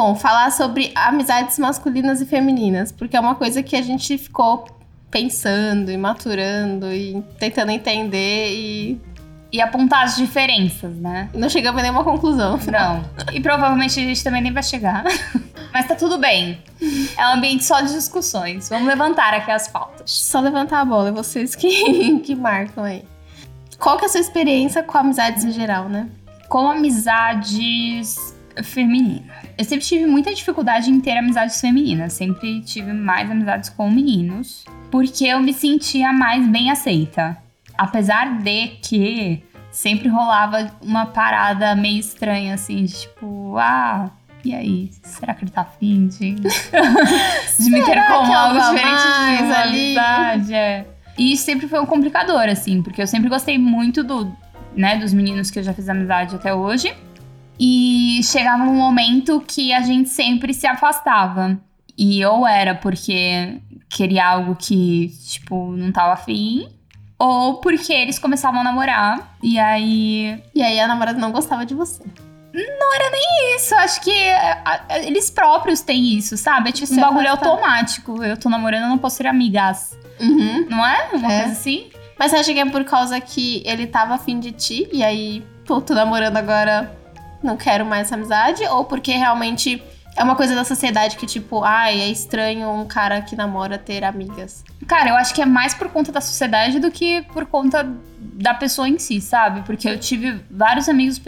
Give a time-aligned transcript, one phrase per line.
[0.00, 4.64] Bom, falar sobre amizades masculinas e femininas, porque é uma coisa que a gente ficou
[5.10, 9.00] pensando e maturando e tentando entender e
[9.52, 11.28] E apontar as diferenças, né?
[11.34, 12.60] não chegamos a nenhuma conclusão.
[12.70, 13.04] Não.
[13.32, 15.02] E provavelmente a gente também nem vai chegar.
[15.74, 16.62] Mas tá tudo bem.
[17.16, 18.68] É um ambiente só de discussões.
[18.68, 20.08] Vamos levantar aqui as pautas.
[20.08, 23.02] Só levantar a bola, é vocês que, que marcam aí.
[23.80, 26.08] Qual que é a sua experiência com amizades em geral, né?
[26.48, 29.26] Com amizades femininas.
[29.56, 32.12] Eu sempre tive muita dificuldade em ter amizades femininas.
[32.12, 34.64] Sempre tive mais amizades com meninos.
[34.90, 37.36] Porque eu me sentia mais bem aceita.
[37.76, 44.10] Apesar de que sempre rolava uma parada meio estranha, assim, de tipo, ah,
[44.44, 44.90] e aí?
[45.02, 46.34] Será que ele tá afim de,
[47.58, 49.98] de me ter como algo diferente de uma ali?
[49.98, 50.54] amizade?
[50.54, 50.86] É.
[51.16, 54.32] E isso sempre foi um complicador, assim, porque eu sempre gostei muito do,
[54.74, 56.94] né, dos meninos que eu já fiz amizade até hoje.
[57.58, 61.58] E chegava um momento que a gente sempre se afastava.
[61.96, 66.68] E ou era porque queria algo que, tipo, não tava afim,
[67.18, 69.36] ou porque eles começavam a namorar.
[69.42, 70.40] E aí.
[70.54, 72.02] E aí a namorada não gostava de você.
[73.56, 76.70] Isso, acho que é, a- a- eles próprios têm isso, sabe?
[76.70, 77.48] É tipo um bagulho afastar.
[77.48, 78.22] automático.
[78.24, 79.98] Eu tô namorando, eu não posso ser amigas.
[80.20, 80.66] Uhum.
[80.68, 81.08] Não é?
[81.12, 81.38] Uma É.
[81.40, 81.88] coisa assim?
[82.18, 85.42] Mas você acha que é por causa que ele tava afim de ti e aí,
[85.66, 86.90] pô, tô namorando agora,
[87.42, 88.64] não quero mais amizade?
[88.64, 89.82] Ou porque realmente
[90.16, 94.02] é uma coisa da sociedade que, tipo, ai, é estranho um cara que namora ter
[94.04, 94.64] amigas?
[94.86, 98.52] Cara, eu acho que é mais por conta da sociedade do que por conta da
[98.52, 99.62] pessoa em si, sabe?
[99.62, 101.20] Porque eu tive vários amigos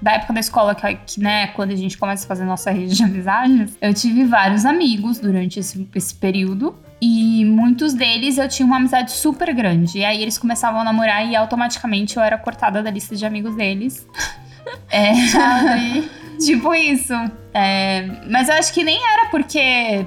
[0.00, 2.96] da época da escola, que, que, né, quando a gente começa a fazer nossa rede
[2.96, 6.74] de amizades, eu tive vários amigos durante esse, esse período.
[7.00, 9.98] E muitos deles eu tinha uma amizade super grande.
[9.98, 13.54] E aí eles começavam a namorar e automaticamente eu era cortada da lista de amigos
[13.54, 14.06] deles.
[14.90, 15.12] É.
[16.38, 17.12] Tipo isso.
[17.52, 20.06] É, mas eu acho que nem era porque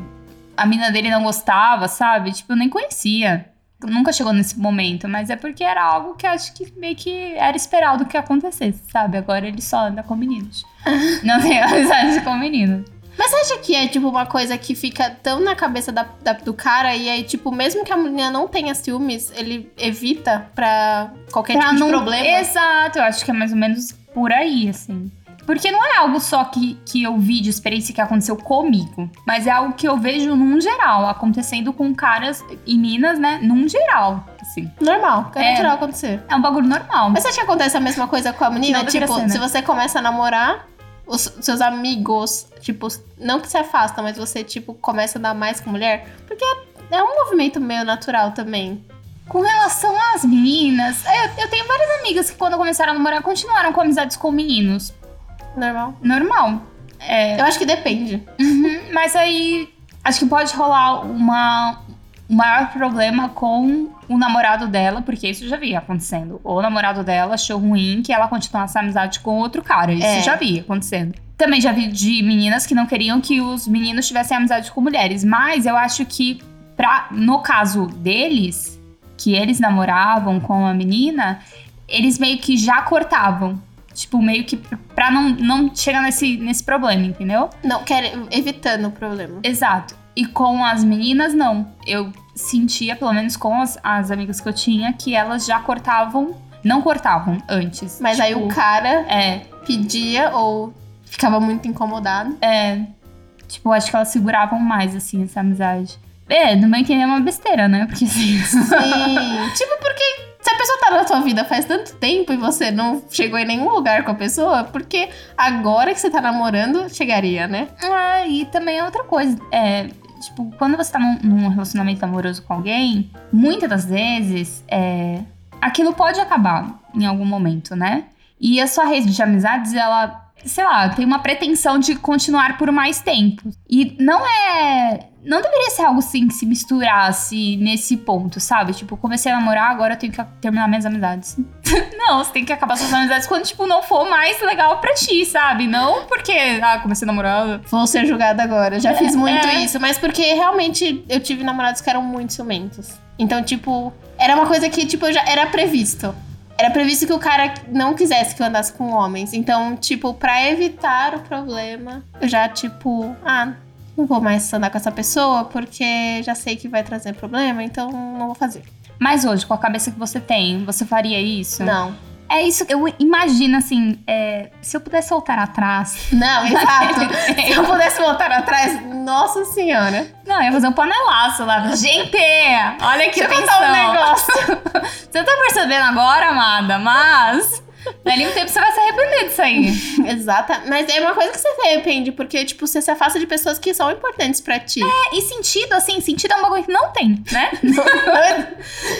[0.56, 2.32] a mina dele não gostava, sabe?
[2.32, 3.48] Tipo, eu nem conhecia.
[3.84, 7.58] Nunca chegou nesse momento, mas é porque era algo que acho que meio que era
[7.58, 9.18] esperado que acontecesse, sabe?
[9.18, 10.64] Agora ele só anda com meninos.
[11.24, 12.86] não tem amizade com meninos.
[13.18, 16.32] Mas você acha que é, tipo, uma coisa que fica tão na cabeça da- da-
[16.34, 21.12] do cara e aí, tipo, mesmo que a menina não tenha ciúmes, ele evita pra
[21.32, 22.26] qualquer Pra tipo não- de problema?
[22.40, 25.12] Exato, eu acho que é mais ou menos por aí, assim.
[25.46, 29.48] Porque não é algo só que, que eu vi de experiência que aconteceu comigo, mas
[29.48, 33.40] é algo que eu vejo num geral, acontecendo com caras e minas, né?
[33.42, 34.72] Num geral, assim.
[34.80, 35.52] Normal, é, É.
[35.52, 36.24] natural acontecer.
[36.30, 37.10] É um bagulho normal.
[37.10, 38.86] Mas você acha que acontece a mesma coisa com a menina?
[38.86, 39.30] Tipo, ser, né?
[39.30, 40.68] se você começa a namorar,
[41.08, 45.60] os seus amigos, tipo, não que se afastam, mas você, tipo, começa a dar mais
[45.60, 46.08] com mulher?
[46.28, 46.46] Porque
[46.92, 48.86] é um movimento meio natural também.
[49.32, 53.72] Com relação às meninas, eu, eu tenho várias amigas que quando começaram a namorar continuaram
[53.72, 54.94] com amizades com meninos.
[55.56, 55.94] Normal.
[56.02, 56.62] Normal.
[57.00, 58.22] É, Eu acho que depende.
[58.38, 59.70] Uhum, mas aí
[60.04, 61.80] acho que pode rolar uma,
[62.30, 66.42] um maior problema com o namorado dela, porque isso já vi acontecendo.
[66.44, 69.94] O namorado dela achou ruim que ela continuasse a amizade com outro cara.
[69.94, 70.22] Isso É.
[70.24, 71.16] já vi acontecendo.
[71.38, 75.24] Também já vi de meninas que não queriam que os meninos tivessem amizade com mulheres.
[75.24, 76.42] Mas eu acho que,
[76.76, 78.78] pra, no caso deles,
[79.22, 81.40] que eles namoravam com a menina,
[81.88, 83.62] eles meio que já cortavam.
[83.94, 84.56] Tipo, meio que
[84.96, 87.50] pra não, não chegar nesse, nesse problema, entendeu?
[87.62, 89.40] Não, quer, evitando o problema.
[89.44, 89.96] Exato.
[90.16, 91.68] E com as meninas, não.
[91.86, 96.36] Eu sentia, pelo menos com as, as amigas que eu tinha, que elas já cortavam.
[96.64, 98.00] Não cortavam antes.
[98.00, 100.74] Mas aí Tipo, o cara É, pedia ou
[101.06, 102.38] ficava muito incomodado.
[102.42, 102.86] é.
[103.48, 106.00] Tipo, acho que elas seguravam mais, assim, essa amizade.
[106.32, 107.86] É, no meu entender é uma besteira, né?
[107.86, 108.40] Porque assim.
[108.40, 108.60] Sim.
[109.56, 110.04] tipo, porque
[110.40, 113.46] se a pessoa tá na tua vida faz tanto tempo e você não chegou em
[113.46, 117.68] nenhum lugar com a pessoa, porque agora que você tá namorando, chegaria, né?
[117.84, 119.38] Ah, e também é outra coisa.
[119.52, 119.90] É,
[120.22, 125.20] tipo, quando você tá num, num relacionamento amoroso com alguém, muitas das vezes, é,
[125.60, 128.06] aquilo pode acabar em algum momento, né?
[128.40, 132.72] E a sua rede de amizades, ela, sei lá, tem uma pretensão de continuar por
[132.72, 133.52] mais tempo.
[133.70, 135.11] E não é.
[135.24, 138.74] Não deveria ser algo assim que se misturasse nesse ponto, sabe?
[138.74, 141.38] Tipo, comecei a namorar, agora eu tenho que terminar minhas amizades.
[141.98, 145.26] não, você tem que acabar suas amizades quando, tipo, não for mais legal pra ti,
[145.26, 145.68] sabe?
[145.68, 148.80] Não porque, ah, comecei a namorar, Vou ser julgada agora.
[148.80, 149.64] Já fiz muito é.
[149.64, 152.90] isso, mas porque realmente eu tive namorados que eram muito ciumentos.
[153.18, 156.16] Então, tipo, era uma coisa que, tipo, já era previsto.
[156.58, 159.34] Era previsto que o cara não quisesse que eu andasse com homens.
[159.34, 163.54] Então, tipo, pra evitar o problema, eu já, tipo, ah,
[164.02, 167.92] não vou mais andar com essa pessoa porque já sei que vai trazer problema, então
[167.92, 168.64] não vou fazer.
[169.00, 171.64] Mas hoje, com a cabeça que você tem, você faria isso?
[171.64, 171.96] Não.
[172.30, 176.08] É isso que eu imagino, assim, é, se eu pudesse voltar atrás.
[176.14, 177.00] Não, exato.
[177.36, 180.08] se eu pudesse voltar atrás, nossa senhora.
[180.26, 181.76] Não, eu ia fazer um panelaço lá.
[181.76, 182.18] Gente,
[182.82, 183.64] olha que Deixa pensão.
[183.64, 184.34] um negócio.
[185.12, 187.62] Você tá percebendo agora, amada, mas...
[188.04, 189.74] Dali um tempo você vai se arrepender disso aí.
[190.12, 190.64] Exata.
[190.68, 193.60] Mas é uma coisa que você se arrepende, porque, tipo, você se afasta de pessoas
[193.60, 194.82] que são importantes pra ti.
[194.84, 197.52] É, e sentido, assim, sentido é um bagulho que não tem, né?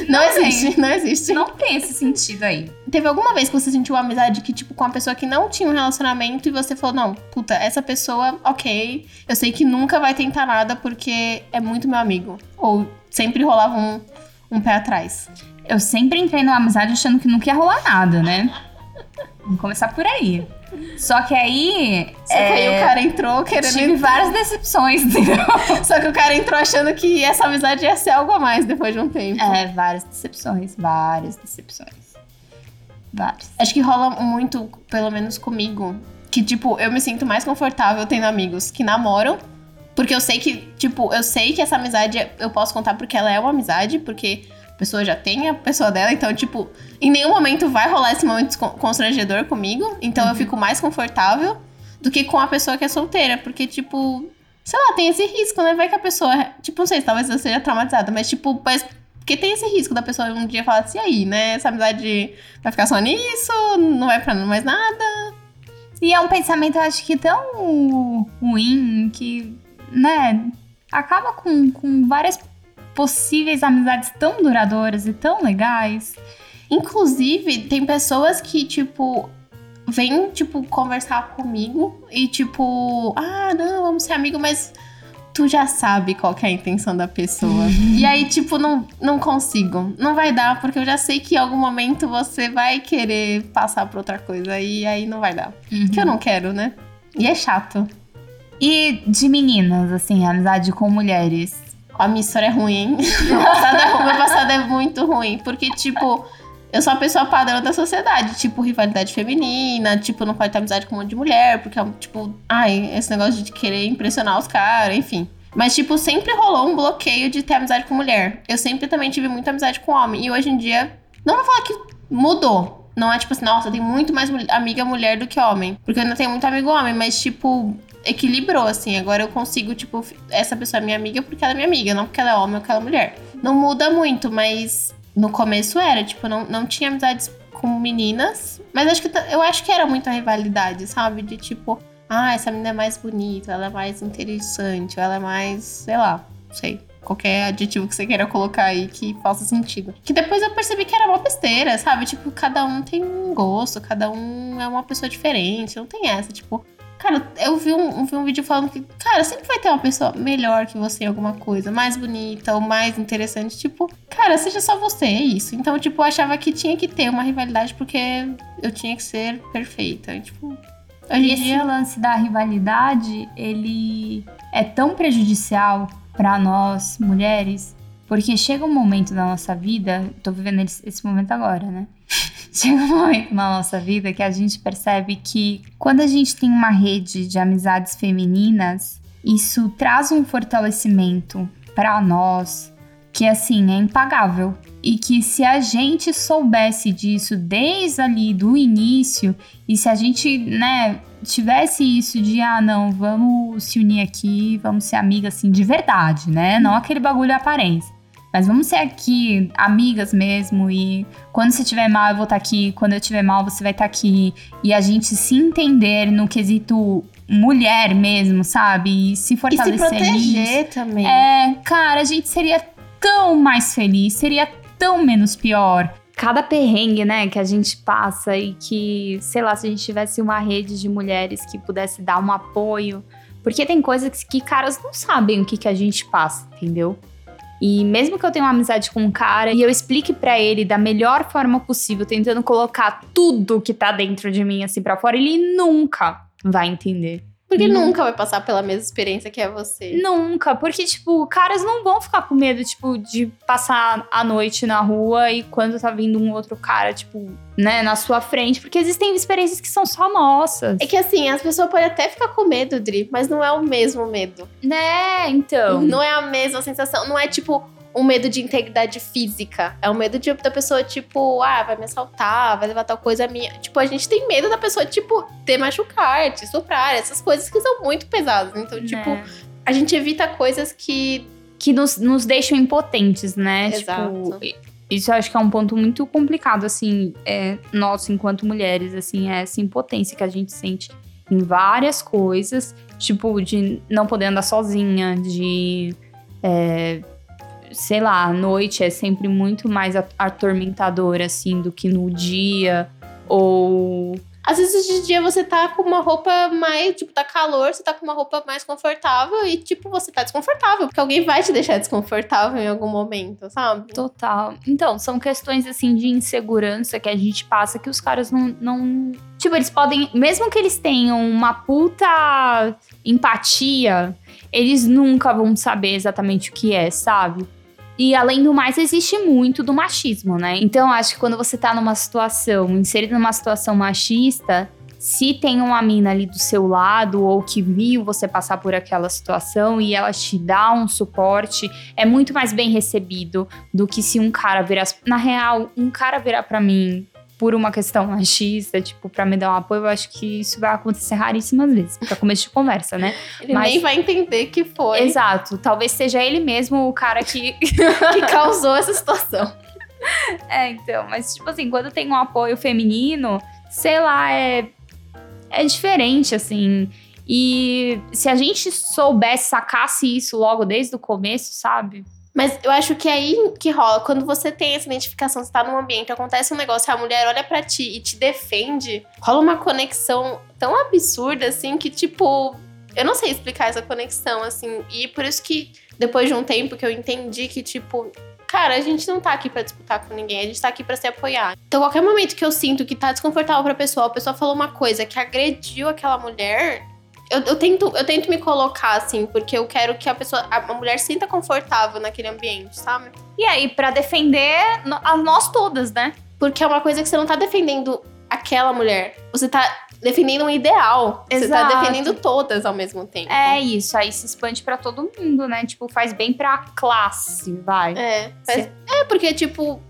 [0.08, 1.34] Não, Não existe, não existe.
[1.34, 2.72] Não tem esse sentido aí.
[2.90, 5.50] Teve alguma vez que você sentiu uma amizade que, tipo, com uma pessoa que não
[5.50, 10.00] tinha um relacionamento e você falou, não, puta, essa pessoa, ok, eu sei que nunca
[10.00, 12.38] vai tentar nada porque é muito meu amigo.
[12.58, 14.02] Ou sempre rolava um,
[14.50, 15.30] um pé atrás.
[15.68, 18.52] Eu sempre entrei numa amizade achando que nunca ia rolar nada, né?
[19.44, 20.48] Vamos começar por aí.
[20.98, 22.16] Só que aí.
[22.26, 23.74] Só que aí é, o cara entrou querendo.
[23.74, 25.36] Tive várias decepções, entendeu?
[25.84, 28.94] Só que o cara entrou achando que essa amizade ia ser algo a mais depois
[28.94, 29.42] de um tempo.
[29.42, 32.16] É, várias decepções, várias decepções.
[33.14, 33.52] Várias.
[33.60, 35.96] Acho que rola muito, pelo menos comigo,
[36.30, 39.38] que, tipo, eu me sinto mais confortável tendo amigos que namoram.
[39.94, 43.30] Porque eu sei que, tipo, eu sei que essa amizade eu posso contar porque ela
[43.30, 44.48] é uma amizade, porque
[44.82, 46.68] pessoa já tem a pessoa dela, então, tipo,
[47.00, 49.96] em nenhum momento vai rolar esse momento con- constrangedor comigo.
[50.02, 51.62] Então eu fico mais confortável
[52.02, 54.28] do que com a pessoa que é solteira, porque, tipo,
[54.64, 55.76] sei lá, tem esse risco, né?
[55.76, 58.84] Vai que a pessoa, tipo, não sei, talvez eu seja traumatizada, mas, tipo, mas.
[59.20, 61.54] Porque tem esse risco da pessoa um dia falar assim, e aí, né?
[61.54, 62.34] Essa amizade
[62.64, 65.36] vai ficar só nisso, não vai pra mais nada.
[66.02, 69.56] E é um pensamento, eu acho que tão ruim que,
[69.92, 70.44] né,
[70.92, 72.40] acaba com, com várias
[73.02, 76.14] possíveis amizades tão duradouras e tão legais.
[76.70, 79.28] Inclusive, tem pessoas que, tipo,
[79.88, 84.72] vêm, tipo, conversar comigo e, tipo, ah, não, vamos ser amigo, mas
[85.34, 87.66] tu já sabe qual é a intenção da pessoa.
[87.98, 89.96] e aí, tipo, não, não consigo.
[89.98, 93.88] Não vai dar, porque eu já sei que em algum momento você vai querer passar
[93.88, 95.52] pra outra coisa e aí não vai dar.
[95.92, 96.74] Que eu não quero, né?
[97.18, 97.88] E é chato.
[98.62, 101.71] E de meninas, assim, amizade com mulheres.
[101.98, 102.98] A minha história é ruim?
[103.26, 105.40] Meu passado é, meu passado é muito ruim.
[105.44, 106.26] Porque, tipo,
[106.72, 108.36] eu sou a pessoa padrão da sociedade.
[108.36, 109.98] Tipo, rivalidade feminina.
[109.98, 111.62] Tipo, não pode ter amizade com um monte de mulher.
[111.62, 115.30] Porque, é tipo, ai, esse negócio de querer impressionar os caras, enfim.
[115.56, 118.42] Mas, tipo, sempre rolou um bloqueio de ter amizade com mulher.
[118.48, 120.26] Eu sempre também tive muita amizade com homem.
[120.26, 121.78] E hoje em dia, não vou falar que
[122.10, 122.90] mudou.
[122.96, 125.78] Não é tipo assim, nossa, tem muito mais amiga mulher do que homem.
[125.86, 127.76] Porque eu ainda tenho muito amigo homem, mas, tipo,
[128.06, 128.98] equilibrou, assim.
[128.98, 132.06] Agora eu consigo, tipo, essa pessoa é minha amiga porque ela é minha amiga, não
[132.06, 133.16] porque ela é homem ou porque ela é mulher.
[133.42, 138.62] Não muda muito, mas no começo era, tipo, não, não tinha amizades com meninas.
[138.74, 141.22] Mas acho que eu acho que era muita rivalidade, sabe?
[141.22, 145.64] De tipo, ah, essa menina é mais bonita, ela é mais interessante, ela é mais,
[145.64, 146.82] sei lá, não sei.
[147.02, 149.94] Qualquer adjetivo que você queira colocar aí que faça sentido.
[150.04, 152.06] Que depois eu percebi que era uma besteira, sabe?
[152.06, 156.32] Tipo, cada um tem um gosto, cada um é uma pessoa diferente, não tem essa.
[156.32, 156.64] Tipo,
[157.02, 160.14] Cara, eu vi um, vi um vídeo falando que, cara, sempre vai ter uma pessoa
[160.16, 163.58] melhor que você em alguma coisa, mais bonita ou mais interessante.
[163.58, 165.56] Tipo, cara, seja só você, é isso.
[165.56, 167.98] Então, tipo, eu achava que tinha que ter uma rivalidade porque
[168.62, 170.14] eu tinha que ser perfeita.
[170.14, 170.56] E, tipo,
[171.10, 171.64] hoje E esse dia.
[171.64, 177.76] lance da rivalidade, ele é tão prejudicial pra nós, mulheres,
[178.08, 181.88] porque chega um momento da nossa vida, tô vivendo esse momento agora, né?
[182.54, 186.50] Chega um momento na nossa vida que a gente percebe que quando a gente tem
[186.50, 192.72] uma rede de amizades femininas, isso traz um fortalecimento pra nós
[193.14, 194.54] que assim é impagável.
[194.84, 199.36] E que se a gente soubesse disso desde ali do início,
[199.68, 204.86] e se a gente, né, tivesse isso de, ah, não, vamos se unir aqui, vamos
[204.86, 206.60] ser amigas assim de verdade, né?
[206.60, 207.94] Não aquele bagulho aparência.
[208.34, 212.72] Mas vamos ser aqui amigas mesmo e quando você estiver mal eu vou estar aqui,
[212.72, 214.34] quando eu estiver mal você vai estar aqui
[214.64, 219.12] e a gente se entender no quesito mulher mesmo, sabe?
[219.12, 221.06] E se E se fortalecer proteger também.
[221.06, 222.62] É, cara, a gente seria
[223.00, 224.48] tão mais feliz, seria
[224.78, 225.94] tão menos pior.
[226.16, 230.22] Cada perrengue, né, que a gente passa e que, sei lá, se a gente tivesse
[230.22, 233.04] uma rede de mulheres que pudesse dar um apoio.
[233.42, 236.98] Porque tem coisas que, que caras não sabem o que, que a gente passa, entendeu?
[237.62, 240.66] E mesmo que eu tenha uma amizade com um cara e eu explique pra ele
[240.66, 245.16] da melhor forma possível, tentando colocar tudo que tá dentro de mim assim pra fora,
[245.16, 247.24] ele nunca vai entender.
[247.52, 247.86] Porque Nunca.
[247.86, 250.00] nunca vai passar pela mesma experiência que é você.
[250.02, 254.80] Nunca, porque, tipo, caras não vão ficar com medo, tipo, de passar a noite na
[254.80, 259.14] rua e quando tá vindo um outro cara, tipo, né, na sua frente, porque existem
[259.14, 260.78] experiências que são só nossas.
[260.80, 263.62] É que assim, as pessoas podem até ficar com medo, Dri, mas não é o
[263.62, 264.48] mesmo medo.
[264.64, 265.82] Né, então.
[265.82, 267.06] Não é a mesma sensação.
[267.10, 269.76] Não é tipo um medo de integridade física.
[269.82, 273.28] É um medo de, da pessoa, tipo, ah, vai me assaltar, vai levar tal coisa
[273.28, 273.52] minha.
[273.60, 277.60] Tipo, a gente tem medo da pessoa, tipo, ter machucar, te estuprar, essas coisas que
[277.60, 278.54] são muito pesadas.
[278.56, 279.24] Então, tipo, É.
[279.66, 281.28] a gente evita coisas que.
[281.60, 283.68] Que nos, nos deixam impotentes, né?
[283.74, 284.38] Exato.
[284.40, 288.94] Tipo, isso eu acho que é um ponto muito complicado, assim, é, nosso, enquanto mulheres,
[288.96, 290.90] assim, é essa impotência que a gente sente
[291.30, 295.96] em várias coisas, tipo, de não poder andar sozinha, de.
[296.44, 297.02] é,
[297.74, 302.90] sei lá, a noite é sempre muito mais atormentadora, assim, do que no dia,
[303.28, 304.20] ou.
[304.44, 307.94] Às vezes de dia você tá com uma roupa mais, tipo, tá calor, você tá
[307.94, 311.78] com uma roupa mais confortável e, tipo, você tá desconfortável, porque alguém vai te deixar
[311.78, 313.94] desconfortável em algum momento, sabe?
[313.94, 314.56] Total.
[314.68, 318.56] Então, são questões assim de insegurança que a gente passa que os caras não.
[318.60, 319.12] não...
[319.38, 320.10] Tipo, eles podem.
[320.14, 322.76] Mesmo que eles tenham uma puta
[323.06, 324.18] empatia,
[324.52, 327.48] eles nunca vão saber exatamente o que é, sabe?
[328.02, 330.58] E além do mais, existe muito do machismo, né?
[330.60, 334.68] Então, acho que quando você tá numa situação, inserida numa situação machista,
[334.98, 339.08] se tem uma mina ali do seu lado ou que viu você passar por aquela
[339.08, 344.20] situação e ela te dá um suporte, é muito mais bem recebido do que se
[344.20, 344.86] um cara virar.
[345.06, 347.06] Na real, um cara virar pra mim
[347.42, 350.76] por uma questão machista, tipo, pra me dar um apoio, eu acho que isso vai
[350.76, 353.16] acontecer raríssimas vezes, pra começo de conversa, né?
[353.42, 355.58] Ele Mas- nem vai entender que foi Exato.
[355.58, 357.54] Talvez seja ele mesmo o cara que.
[357.58, 359.52] que causou essa situação.
[360.48, 364.68] é, então, mas, tipo assim, quando tem um apoio feminino, sei lá, é.
[365.50, 366.92] É diferente, assim.
[367.28, 372.06] E se a gente soubesse, sacasse isso logo desde o começo, sabe?
[372.34, 374.00] Mas eu acho que é aí que rola.
[374.00, 377.44] Quando você tem essa identificação, você tá num ambiente, acontece um negócio, a mulher olha
[377.44, 382.56] pra ti e te defende, rola uma conexão tão absurda, assim, que tipo.
[382.96, 384.84] Eu não sei explicar essa conexão, assim.
[384.92, 388.12] E por isso que, depois de um tempo que eu entendi que, tipo.
[388.48, 390.98] Cara, a gente não tá aqui pra disputar com ninguém, a gente tá aqui pra
[390.98, 391.58] se apoiar.
[391.68, 394.74] Então, qualquer momento que eu sinto que tá desconfortável pra pessoa, a pessoa falou uma
[394.74, 396.86] coisa que agrediu aquela mulher,
[397.32, 400.74] eu, eu tento, eu tento me colocar assim, porque eu quero que a pessoa, a,
[400.74, 403.10] mulher sinta confortável naquele ambiente, sabe?
[403.38, 406.14] E aí, pra defender a nós todas, né?
[406.38, 410.50] Porque é uma coisa que você não tá defendendo aquela mulher, você tá defendendo um
[410.50, 411.26] ideal.
[411.32, 411.80] Você tá Exato.
[411.80, 413.32] defendendo todas ao mesmo tempo.
[413.32, 415.66] É isso, aí se expande pra todo mundo, né?
[415.66, 417.94] Tipo, faz bem pra classe, vai.
[417.94, 419.82] É, faz- é porque, tipo,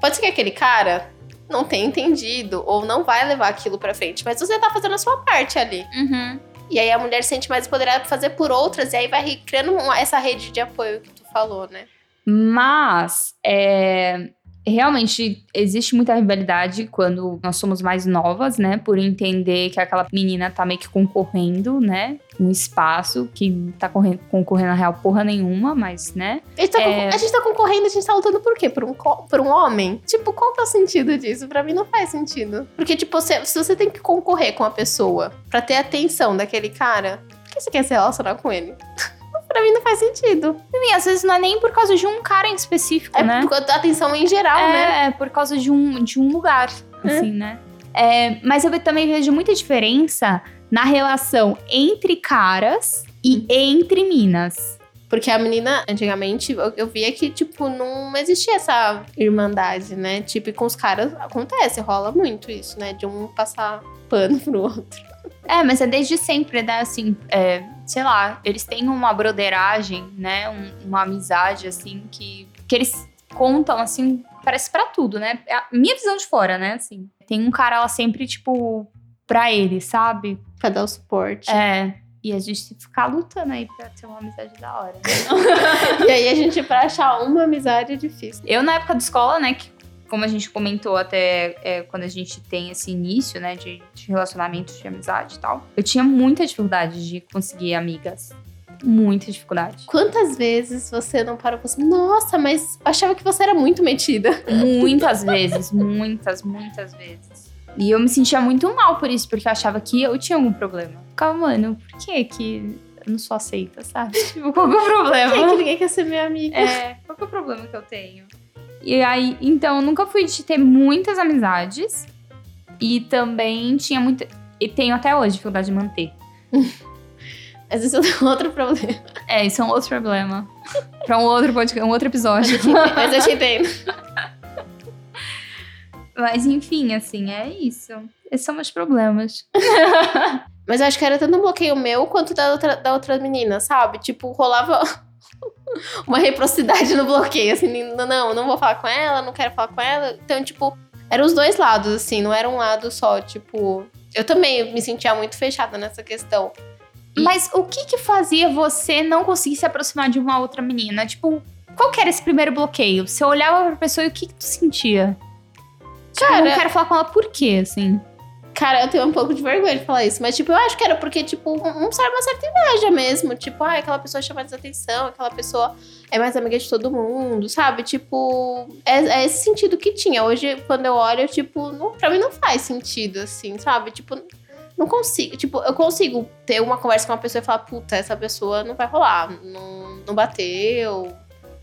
[0.00, 1.10] pode ser que aquele cara
[1.50, 4.98] não tenha entendido ou não vai levar aquilo pra frente, mas você tá fazendo a
[4.98, 5.84] sua parte ali.
[5.94, 6.40] Uhum.
[6.72, 9.36] E aí a mulher se sente mais empoderada pra fazer por outras, e aí vai
[9.46, 11.86] criando essa rede de apoio que tu falou, né?
[12.24, 14.30] Mas, é,
[14.66, 18.76] realmente, existe muita rivalidade quando nós somos mais novas, né?
[18.76, 22.18] Por entender que aquela menina tá meio que concorrendo, né?
[22.38, 26.40] Um espaço que tá correndo, concorrendo na real porra nenhuma, mas, né?
[26.56, 27.08] A gente, tá É.
[27.08, 28.68] a gente tá concorrendo, a gente tá lutando por quê?
[28.70, 30.00] Por um, por um homem?
[30.06, 31.48] Tipo, qual que é o sentido disso?
[31.48, 32.66] Pra mim não faz sentido.
[32.76, 36.36] Porque, tipo, se, se você tem que concorrer com a pessoa pra ter a atenção
[36.36, 38.74] daquele cara, por que você quer se relacionar com ele?
[39.52, 40.56] pra mim não faz sentido.
[40.72, 43.40] E às vezes não é nem por causa de um cara em específico, É né?
[43.42, 45.04] por causa da atenção em geral, né?
[45.04, 46.70] É, é por causa de um, de um lugar,
[47.04, 47.58] assim, né?
[47.94, 54.78] É, mas eu também vejo muita diferença na relação entre caras e entre minas.
[55.10, 60.22] Porque a menina, antigamente, eu, via que, tipo, não existia essa irmandade, né?
[60.22, 62.94] Tipo, e com os caras acontece, rola muito isso, né?
[62.94, 65.11] De um passar pano pro outro.
[65.46, 66.80] É, mas é desde sempre, né?
[66.80, 70.48] Assim, é, sei lá, eles têm uma broderagem, né?
[70.48, 75.40] um- uma amizade, assim, que, que eles contam, assim, parece pra tudo, né?
[75.46, 76.74] É a minha visão de fora, né?
[76.74, 78.86] Assim, tem um cara lá sempre, tipo,
[79.26, 80.38] pra ele, sabe?
[80.60, 81.50] Pra dar o suporte.
[81.50, 81.94] É.
[82.22, 84.92] E a gente ficar lutando aí pra ter uma amizade da hora.
[84.94, 85.00] né?
[86.06, 88.44] E aí a gente, pra achar uma amizade, é difícil.
[88.46, 89.72] Eu, na época da escola, né, que
[90.12, 94.08] como a gente comentou até é, quando a gente tem esse início, né, de, de
[94.08, 98.28] relacionamento, de amizade e tal, eu tinha muita dificuldade de conseguir amigas.
[98.84, 99.86] Muita dificuldade.
[99.86, 103.82] Quantas vezes você não parou e falou assim, nossa, mas achava que você era muito
[103.82, 104.32] metida.
[104.50, 107.50] Muitas vezes, muitas, muitas vezes.
[107.78, 110.52] E eu me sentia muito mal por isso, porque eu achava que eu tinha algum
[110.52, 111.02] problema.
[111.08, 114.12] Ficava, mano, por que que eu não sou aceita, sabe?
[114.30, 115.32] Tipo, qual que é o problema?
[115.32, 116.58] Quem é que ninguém quer ser minha amiga?
[116.58, 118.26] É, qual que é o problema que eu tenho?
[118.82, 122.06] E aí, então, eu nunca fui de ter muitas amizades.
[122.80, 124.26] E também tinha muita.
[124.60, 126.12] E tenho até hoje dificuldade de manter.
[127.70, 129.02] Mas isso é outro problema.
[129.26, 130.46] É, isso é um outro problema.
[131.06, 132.58] pra um outro podcast, um outro episódio.
[132.94, 133.68] Mas eu te entendo.
[136.14, 137.92] Mas enfim, assim, é isso.
[138.30, 139.46] Esses são meus problemas.
[140.68, 143.58] Mas eu acho que era tanto um bloqueio meu quanto da outra, da outra menina,
[143.58, 143.98] sabe?
[143.98, 144.82] Tipo, rolava
[146.06, 149.80] uma reciprocidade no bloqueio, assim, não, não vou falar com ela, não quero falar com
[149.80, 150.18] ela.
[150.24, 150.76] Então, tipo,
[151.10, 153.86] eram os dois lados, assim, não era um lado só, tipo.
[154.14, 156.52] Eu também me sentia muito fechada nessa questão.
[157.16, 161.06] Mas o que que fazia você não conseguir se aproximar de uma outra menina?
[161.06, 161.42] Tipo,
[161.76, 163.06] qual que era esse primeiro bloqueio?
[163.06, 165.16] Você olhava pra pessoa e o que que tu sentia?
[166.12, 168.00] Tipo, Cara- eu não quero falar com ela por quê, assim?
[168.54, 170.84] Cara, eu tenho um pouco de vergonha de falar isso, mas, tipo, eu acho que
[170.84, 173.34] era porque, tipo, um, sabe, uma certa inveja mesmo.
[173.34, 175.74] Tipo, ah, aquela pessoa chama atenção, aquela pessoa
[176.10, 177.82] é mais amiga de todo mundo, sabe?
[177.82, 180.22] Tipo, é, é esse sentido que tinha.
[180.22, 183.90] Hoje, quando eu olho, tipo, não, pra mim não faz sentido, assim, sabe?
[183.90, 184.20] Tipo,
[184.76, 185.36] não consigo.
[185.36, 188.74] Tipo, eu consigo ter uma conversa com uma pessoa e falar, puta, essa pessoa não
[188.74, 191.10] vai rolar, não, não bateu.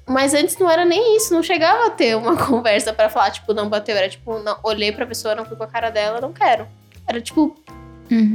[0.07, 3.53] Mas antes não era nem isso, não chegava a ter uma conversa pra falar, tipo,
[3.53, 3.95] não bateu.
[3.95, 6.67] Era tipo, não, olhei pra pessoa, não fui com a cara dela, não quero.
[7.09, 7.55] Era, tipo,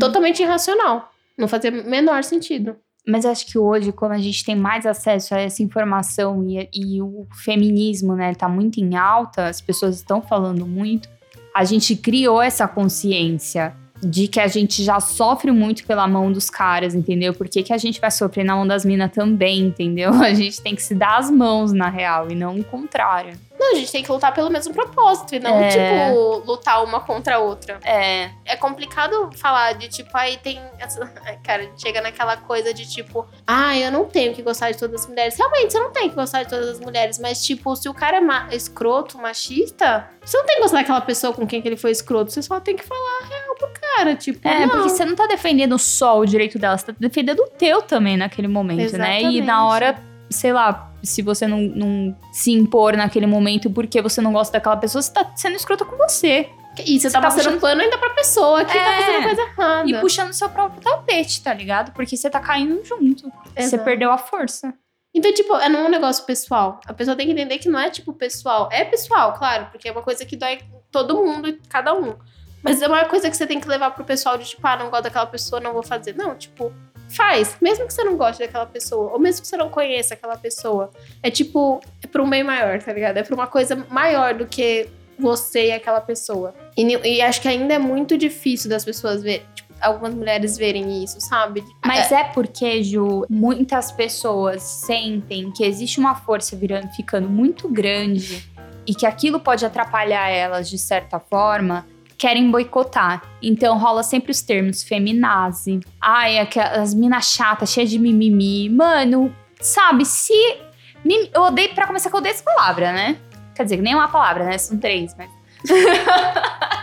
[0.00, 1.12] totalmente irracional.
[1.38, 2.76] Não fazia menor sentido.
[3.07, 7.02] Mas acho que hoje, como a gente tem mais acesso a essa informação e, e
[7.02, 11.09] o feminismo, né, tá muito em alta, as pessoas estão falando muito,
[11.54, 16.50] a gente criou essa consciência de que a gente já sofre muito pela mão dos
[16.50, 17.33] caras, entendeu?
[17.33, 20.12] Por que, que a gente vai sofrer na mão das minas também, entendeu?
[20.21, 23.38] A gente tem que se dar as mãos, na real, e não o contrário.
[23.59, 25.69] Não, a gente tem que lutar pelo mesmo propósito e não, É.
[25.69, 27.79] tipo, lutar uma contra a outra.
[27.85, 28.31] É.
[28.45, 30.61] É complicado falar de, tipo, aí tem.
[30.79, 31.07] Essa...
[31.45, 35.07] Cara, chega naquela coisa de, tipo, ah, eu não tenho que gostar de todas as
[35.07, 35.37] mulheres.
[35.37, 38.17] Realmente, você não tem que gostar de todas as mulheres, mas, tipo, se o cara
[38.17, 41.77] é ma- escroto, machista, você não tem que gostar daquela pessoa com quem que ele
[41.77, 42.33] foi escroto.
[42.33, 44.69] Você só tem que falar a real pro cara, tipo, É, não.
[44.71, 48.17] porque você não tá defendendo só o direito dela, você tá defendendo o teu também
[48.17, 49.21] naquele momento, né?
[49.21, 49.51] E na Exatamente.
[49.51, 49.97] hora,
[50.31, 54.77] sei lá, se você não, não se impor naquele momento porque você não gosta daquela
[54.77, 56.49] pessoa, você tá sendo escrota com você.
[56.85, 59.01] E você, tá tá passando puxando- pano ainda pra pessoa que tá É.
[59.03, 59.91] fazendo coisa errada.
[59.91, 61.93] E puxando seu próprio tapete, tá ligado?
[61.93, 63.29] Porque você tá caindo junto.
[63.55, 63.85] Você Exato.
[63.85, 64.75] perdeu a força.
[65.15, 66.81] Então, tipo, é não é um negócio pessoal.
[66.87, 68.69] A pessoa tem que entender que não é, tipo, pessoal.
[68.73, 70.59] É pessoal, claro, porque é uma coisa que dói
[70.91, 72.17] todo mundo e cada um.
[72.61, 74.91] Mas é uma coisa que você tem que levar pro pessoal de, tipo, ah, não
[74.91, 76.17] gosto daquela pessoa, não vou fazer.
[76.17, 76.73] Não, tipo,
[77.14, 77.56] faz.
[77.61, 80.90] Mesmo que você não goste daquela pessoa, ou mesmo que você não conheça aquela pessoa.
[81.23, 83.16] É, tipo, é pra um bem maior, tá ligado?
[83.16, 86.55] É pra uma coisa maior do que você e aquela pessoa.
[86.77, 91.05] E, e acho que ainda é muito difícil das pessoas ver, tipo, algumas mulheres verem
[91.05, 91.64] isso, sabe?
[91.85, 98.48] Mas é porque, Ju, muitas pessoas sentem que existe uma força virando, ficando muito grande
[98.87, 101.87] e que aquilo pode atrapalhar elas de certa forma,
[102.25, 103.23] querem boicotar.
[103.43, 105.81] Então rola sempre os termos feminazi.
[106.01, 108.71] Ai, aquelas minas chatas, cheias de mimimi.
[108.71, 110.33] Mano, sabe, se.
[111.35, 113.19] Eu odeio, pra começar, que eu odeio essa palavra, né?
[113.55, 114.57] Quer dizer, nem uma palavra, né?
[114.57, 115.29] São três, mas.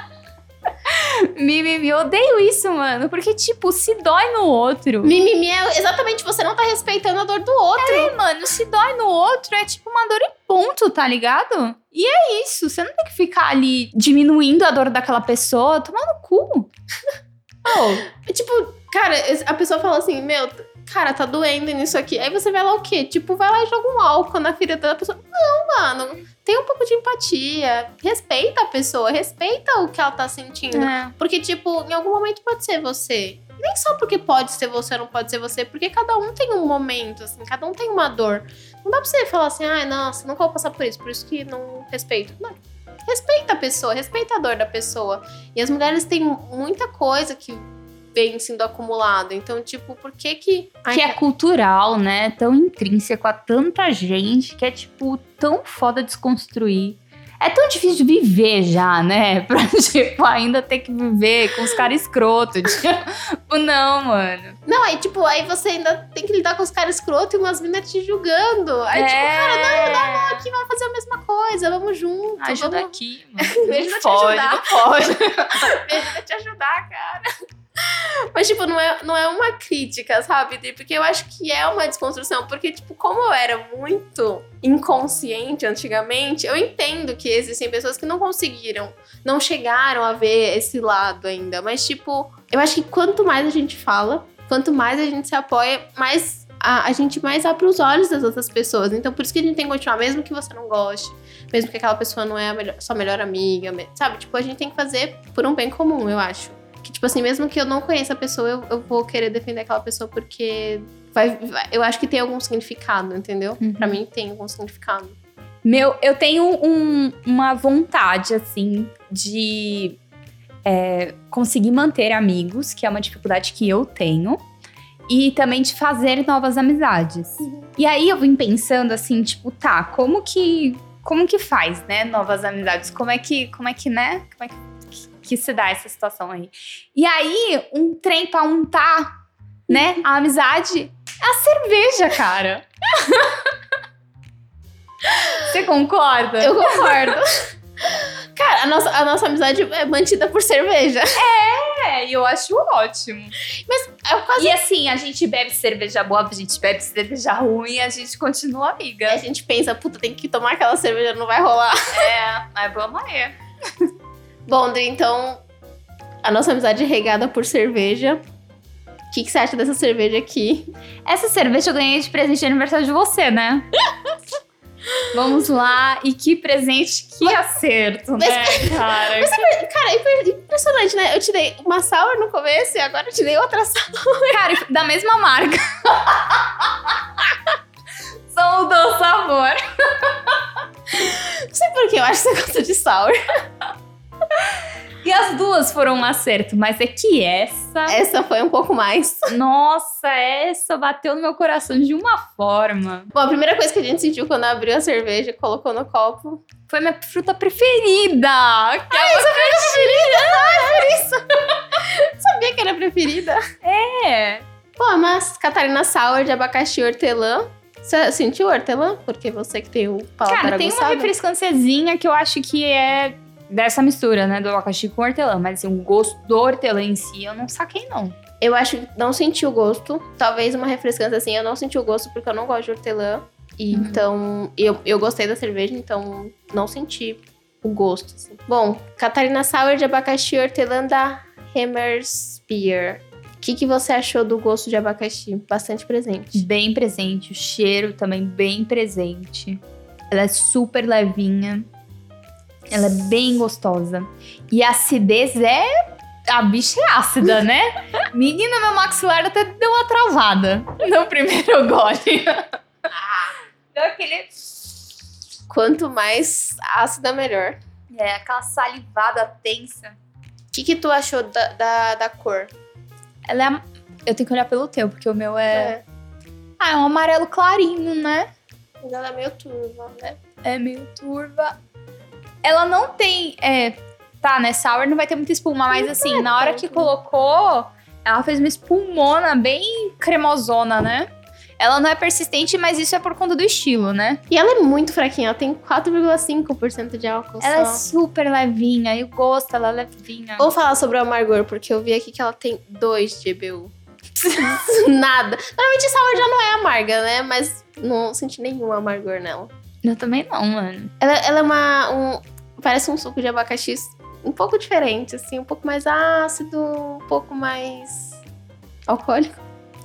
[1.36, 3.10] mimimi, eu odeio isso, mano.
[3.10, 5.04] Porque, tipo, se dói no outro.
[5.04, 7.96] Mimimi é exatamente você não tá respeitando a dor do outro.
[7.96, 11.76] É, mano, se dói no outro, é tipo uma dor e ponto, tá ligado?
[11.92, 16.06] E é isso, você não tem que ficar ali diminuindo a dor daquela pessoa, tomar
[16.06, 16.70] no cu.
[17.64, 17.92] Oh,
[18.28, 18.52] É Tipo,
[18.92, 20.50] cara, a pessoa fala assim, meu,
[20.94, 22.20] cara, tá doendo nisso aqui.
[22.20, 23.04] Aí você vai lá o quê?
[23.04, 25.20] Tipo, vai lá e joga um álcool na ferida da pessoa.
[25.32, 27.92] Não, mano, tem um pouco de empatia.
[28.04, 30.78] Respeita a pessoa, respeita o que ela tá sentindo.
[30.78, 31.12] é.
[31.18, 33.40] Porque, tipo, em algum momento pode ser você.
[33.60, 36.52] Nem só porque pode ser você ou não pode ser você, porque cada um tem
[36.54, 38.44] um momento, assim, cada um tem uma dor.
[38.84, 41.26] Não dá pra você falar assim, ai, nossa, nunca vou passar por isso, por isso
[41.28, 42.34] que não respeito.
[42.40, 42.56] Não.
[43.08, 45.22] Respeita a pessoa, respeita a dor da pessoa.
[45.56, 47.54] E as mulheres têm muita coisa que
[48.14, 49.34] vem sendo acumulada.
[49.34, 50.70] Então, tipo, por que que.
[50.84, 52.32] Ai, Que é cultural, né?
[52.32, 56.98] Tão intrínseco a tanta gente que é, tipo, tão foda desconstruir.
[57.44, 59.42] É tão difícil de viver já, né?
[59.50, 62.62] Pra, tipo, ainda ter que viver com os caras escrotos.
[62.62, 64.60] Tipo, não, mano.
[64.68, 67.60] Não, aí, tipo, aí você ainda tem que lidar com os caras escrotos e umas
[67.60, 68.80] meninas te julgando.
[68.84, 72.44] Aí, tipo, cara, não, dá a mão aqui, vamos fazer a mesma coisa, vamos junto.
[72.44, 72.86] Ajuda vamos...
[72.96, 73.68] aqui, mano.
[73.68, 74.52] Me ajuda a Não te pode, ajudar.
[74.52, 75.08] não pode.
[75.08, 77.22] Me ajuda a te ajudar, cara.
[78.34, 80.58] Mas, tipo, não é, não é uma crítica, sabe?
[80.74, 82.48] Porque eu acho que é uma desconstrução.
[82.48, 88.20] Porque, tipo, como eu era muito inconsciente antigamente, eu entendo que existem pessoas que não
[88.20, 88.94] conseguiram,
[89.24, 91.62] não chegaram a ver esse lado ainda.
[91.62, 95.36] Mas, tipo, eu acho que quanto mais a gente fala, quanto mais a gente se
[95.36, 98.94] apoia, mais a, a gente mais abre os olhos das outras pessoas.
[98.94, 101.12] Então, por isso que a gente tem que continuar, mesmo que você não goste,
[101.52, 104.18] mesmo que aquela pessoa não é a melhor- sua melhor amiga, sabe?
[104.18, 106.52] Tipo, a gente tem que fazer por um bem comum, eu acho.
[106.84, 109.62] Que, tipo assim, mesmo que eu não conheça a pessoa, eu, eu vou querer defender
[109.62, 110.82] aquela pessoa porque
[111.14, 113.58] vai, vai- eu acho que tem algum significado, entendeu?
[113.62, 113.74] Uhum.
[113.74, 115.10] Pra mim tem algum significado.
[115.64, 119.98] Meu, eu tenho um- uma vontade, assim, de
[120.64, 124.38] é, conseguir manter amigos, que é uma dificuldade que eu tenho,
[125.10, 127.36] e também de fazer novas amizades.
[127.78, 132.46] E aí eu vim pensando assim, tipo, tá, como que como que faz, né, novas
[132.46, 132.92] amizades?
[132.92, 134.22] Como é que, como é que, né?
[134.38, 134.56] Como é que,
[135.32, 136.52] que se dá essa situação aí?
[136.94, 139.22] E aí, um trem pra untar,
[139.70, 140.92] né, a amizade
[141.22, 142.66] é a cerveja, cara.
[145.50, 146.44] Você concorda?
[146.44, 147.14] Eu concordo.
[148.36, 151.02] Cara, a nossa, a nossa amizade é mantida por cerveja.
[151.84, 153.28] É, e eu acho ótimo.
[153.68, 154.46] Mas eu quase.
[154.46, 158.20] E assim, a gente bebe cerveja boa, a gente bebe cerveja ruim e a gente
[158.20, 159.12] continua amiga.
[159.12, 161.74] A gente pensa, puta, tem que tomar aquela cerveja, não vai rolar.
[161.98, 163.34] É, mas vamos aí.
[164.48, 165.40] Bom, então,
[166.24, 168.20] a nossa amizade é regada por cerveja.
[168.88, 170.74] O que, que você acha dessa cerveja aqui?
[171.06, 173.64] Essa cerveja eu ganhei de presente de aniversário de você, né?
[175.14, 178.28] Vamos lá, e que presente, que acerto, né,
[178.70, 179.20] cara?
[179.22, 181.16] Mas, cara, é impressionante, né?
[181.16, 184.32] Eu te dei uma sour no começo e agora eu te dei outra sour.
[184.32, 185.58] Cara, da mesma marca.
[188.34, 189.54] Só mudou o sabor.
[191.48, 193.14] Não sei por que eu acho que você gosta de sour.
[195.04, 197.86] E as duas foram um acerto, mas é que essa.
[197.86, 199.20] Essa foi um pouco mais.
[199.32, 203.04] Nossa, essa bateu no meu coração de uma forma.
[203.12, 205.86] Bom, a primeira coisa que a gente sentiu quando abriu a cerveja e colocou no
[205.86, 206.46] copo.
[206.70, 208.30] Foi minha fruta preferida!
[208.90, 210.22] Que é sua preferida!
[210.42, 212.22] Ah, é por isso!
[212.22, 213.40] Sabia que era preferida?
[213.64, 214.40] É!
[214.76, 217.48] Pô, mas Catarina Sour de abacaxi hortelã.
[217.82, 218.96] Você sentiu hortelã?
[219.06, 223.16] Porque você que tem o paladar Cara, tem uma refrescânciazinha que eu acho que é
[223.52, 225.38] dessa mistura, né, do abacaxi com hortelã.
[225.38, 228.14] Mas assim, o gosto do hortelã em si, eu não saquei, não.
[228.40, 230.02] Eu acho que não senti o gosto.
[230.18, 233.22] Talvez uma refrescância assim, eu não senti o gosto porque eu não gosto de hortelã.
[233.60, 233.82] E Uhum.
[233.84, 237.20] então, eu, eu gostei da cerveja, então não senti
[237.64, 238.16] o gosto.
[238.16, 238.32] assim.
[238.48, 241.22] Bom, Catarina Sour de abacaxi hortelã da
[241.56, 243.02] Hammerspear.
[243.36, 245.36] O que, que você achou do gosto de abacaxi?
[245.50, 246.40] Bastante presente.
[246.44, 249.60] Bem presente, o cheiro também bem presente.
[250.12, 251.64] Ela é super levinha.
[252.72, 254.08] Ela é bem gostosa.
[254.50, 255.92] E a acidez é.
[256.30, 257.62] A bicha é ácida, né?
[258.14, 262.26] Menina, meu maxilar até deu uma travada no primeiro gole.
[263.74, 264.30] Deu aquele.
[265.50, 267.58] Quanto mais ácida, melhor.
[267.98, 269.90] É, aquela salivada tensa.
[270.48, 272.48] O que, que tu achou da, da, da cor?
[273.28, 273.62] Ela é.
[274.06, 275.84] Eu tenho que olhar pelo teu, porque o meu é.
[276.58, 278.32] Ah, é um amarelo clarinho, né?
[278.82, 280.16] Mas ela é meio turva, né?
[280.44, 281.60] É meio turva.
[282.44, 283.36] Ela não tem.
[283.42, 283.74] É,
[284.22, 284.54] tá, né?
[284.54, 287.66] Sour não vai ter muita espuma, mas assim, na hora que colocou,
[288.04, 291.08] ela fez uma espumona bem cremosona, né?
[291.58, 294.18] Ela não é persistente, mas isso é por conta do estilo, né?
[294.32, 297.74] E ela é muito fraquinha, ela tem 4,5% de álcool Ela é só.
[298.00, 300.38] super levinha e o gosto, ela é levinha.
[300.40, 303.72] Vou falar sobre o amargor, porque eu vi aqui que ela tem 2 de EBU.
[304.88, 305.38] Nada.
[305.56, 307.22] Normalmente sour já não é amarga, né?
[307.22, 309.48] Mas não senti nenhum amargor nela.
[309.84, 310.92] Eu também não, mano.
[311.00, 311.92] Ela, ela é uma.
[311.92, 312.22] Um,
[312.62, 313.76] parece um suco de abacaxi
[314.24, 318.12] um pouco diferente, assim, um pouco mais ácido, um pouco mais
[318.86, 319.40] alcoólico.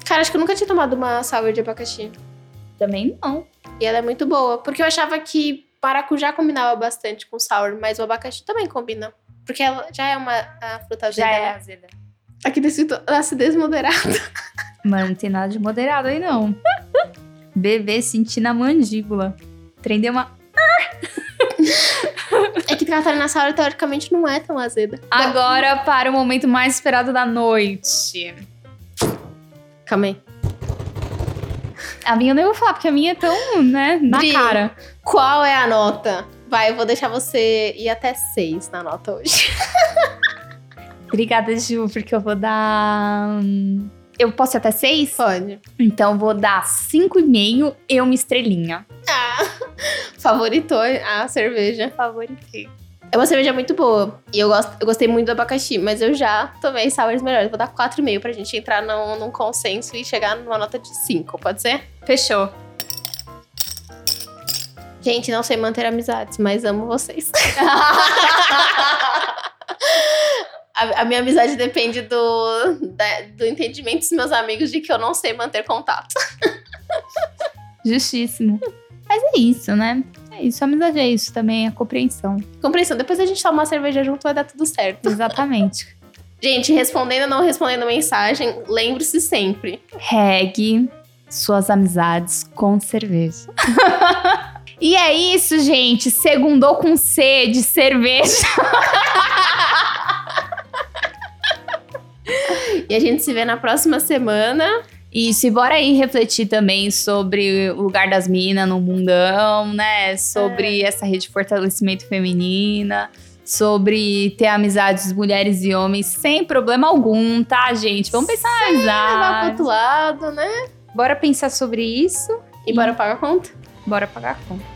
[0.04, 2.12] Cara, acho que eu nunca tinha tomado uma sour de abacaxi.
[2.78, 3.46] Também não.
[3.80, 4.58] E ela é muito boa.
[4.58, 9.12] Porque eu achava que maracujá combinava bastante com sour, mas o abacaxi também combina.
[9.44, 11.26] Porque ela já é uma a fruta azeda.
[11.26, 11.40] Já né?
[11.40, 11.86] é azeda.
[12.44, 13.96] Aqui escrito acidez moderada.
[14.84, 16.54] Mano, não tem nada de moderado aí, não.
[17.54, 19.36] Bebê sentir na mandíbula.
[19.82, 20.30] Prendeu uma.
[22.68, 25.00] É que Catarina Sour, teoricamente, não é tão azeda.
[25.10, 28.34] Agora para o momento mais esperado da noite.
[29.84, 30.16] Calma aí.
[32.04, 34.32] A minha eu nem vou falar, porque a minha é tão, né, na Dri.
[34.32, 34.70] cara.
[35.02, 36.24] Qual é a nota?
[36.48, 39.50] Vai, eu vou deixar você ir até 6 na nota hoje.
[41.08, 43.40] Obrigada, Ju, porque eu vou dar.
[43.42, 45.14] hum, Eu posso ir até seis?
[45.14, 45.60] Pode.
[45.78, 48.86] Então vou dar cinco e meio e uma estrelinha.
[49.08, 49.44] Ah,
[50.18, 51.92] favoritou a cerveja.
[51.94, 52.68] Favoritei.
[53.12, 54.20] É uma cerveja muito boa.
[54.32, 57.48] E eu, gosto, eu gostei muito do abacaxi, mas eu já tomei sours melhores.
[57.48, 61.38] Vou dar 4,5 pra gente entrar num, num consenso e chegar numa nota de 5,
[61.38, 61.84] pode ser?
[62.04, 62.52] Fechou.
[65.00, 67.30] Gente, não sei manter amizades, mas amo vocês.
[70.76, 74.98] a, a minha amizade depende do, da- do entendimento dos meus amigos de que eu
[74.98, 76.14] não sei manter contato.
[77.84, 78.60] Justíssimo.
[79.08, 80.02] Mas é isso, né?
[80.32, 80.62] É isso.
[80.62, 82.36] A amizade é isso também, a compreensão.
[82.60, 85.08] Compreensão, depois a gente toma uma cerveja junto, vai dar tudo certo.
[85.08, 85.96] Exatamente.
[86.38, 89.82] Gente, respondendo ou não respondendo mensagem, lembre-se sempre.
[89.96, 90.86] Regue
[91.30, 93.48] suas amizades com cerveja.
[94.78, 96.10] e é isso, gente.
[96.10, 98.46] Segundou com C de cerveja.
[102.88, 104.64] E a gente se vê na próxima semana.
[105.12, 110.16] E se bora aí refletir também sobre o lugar das minas no mundão, né?
[110.16, 110.86] Sobre É.
[110.88, 113.08] essa rede de fortalecimento feminina,
[113.44, 118.10] sobre ter amizades mulheres e homens sem problema algum, tá, gente?
[118.12, 120.48] Vamos pensar na Levar pro outro lado, né?
[120.94, 122.30] Bora pensar sobre isso
[122.66, 123.48] E bora pagar a conta.
[123.86, 124.75] bora pagar a conta.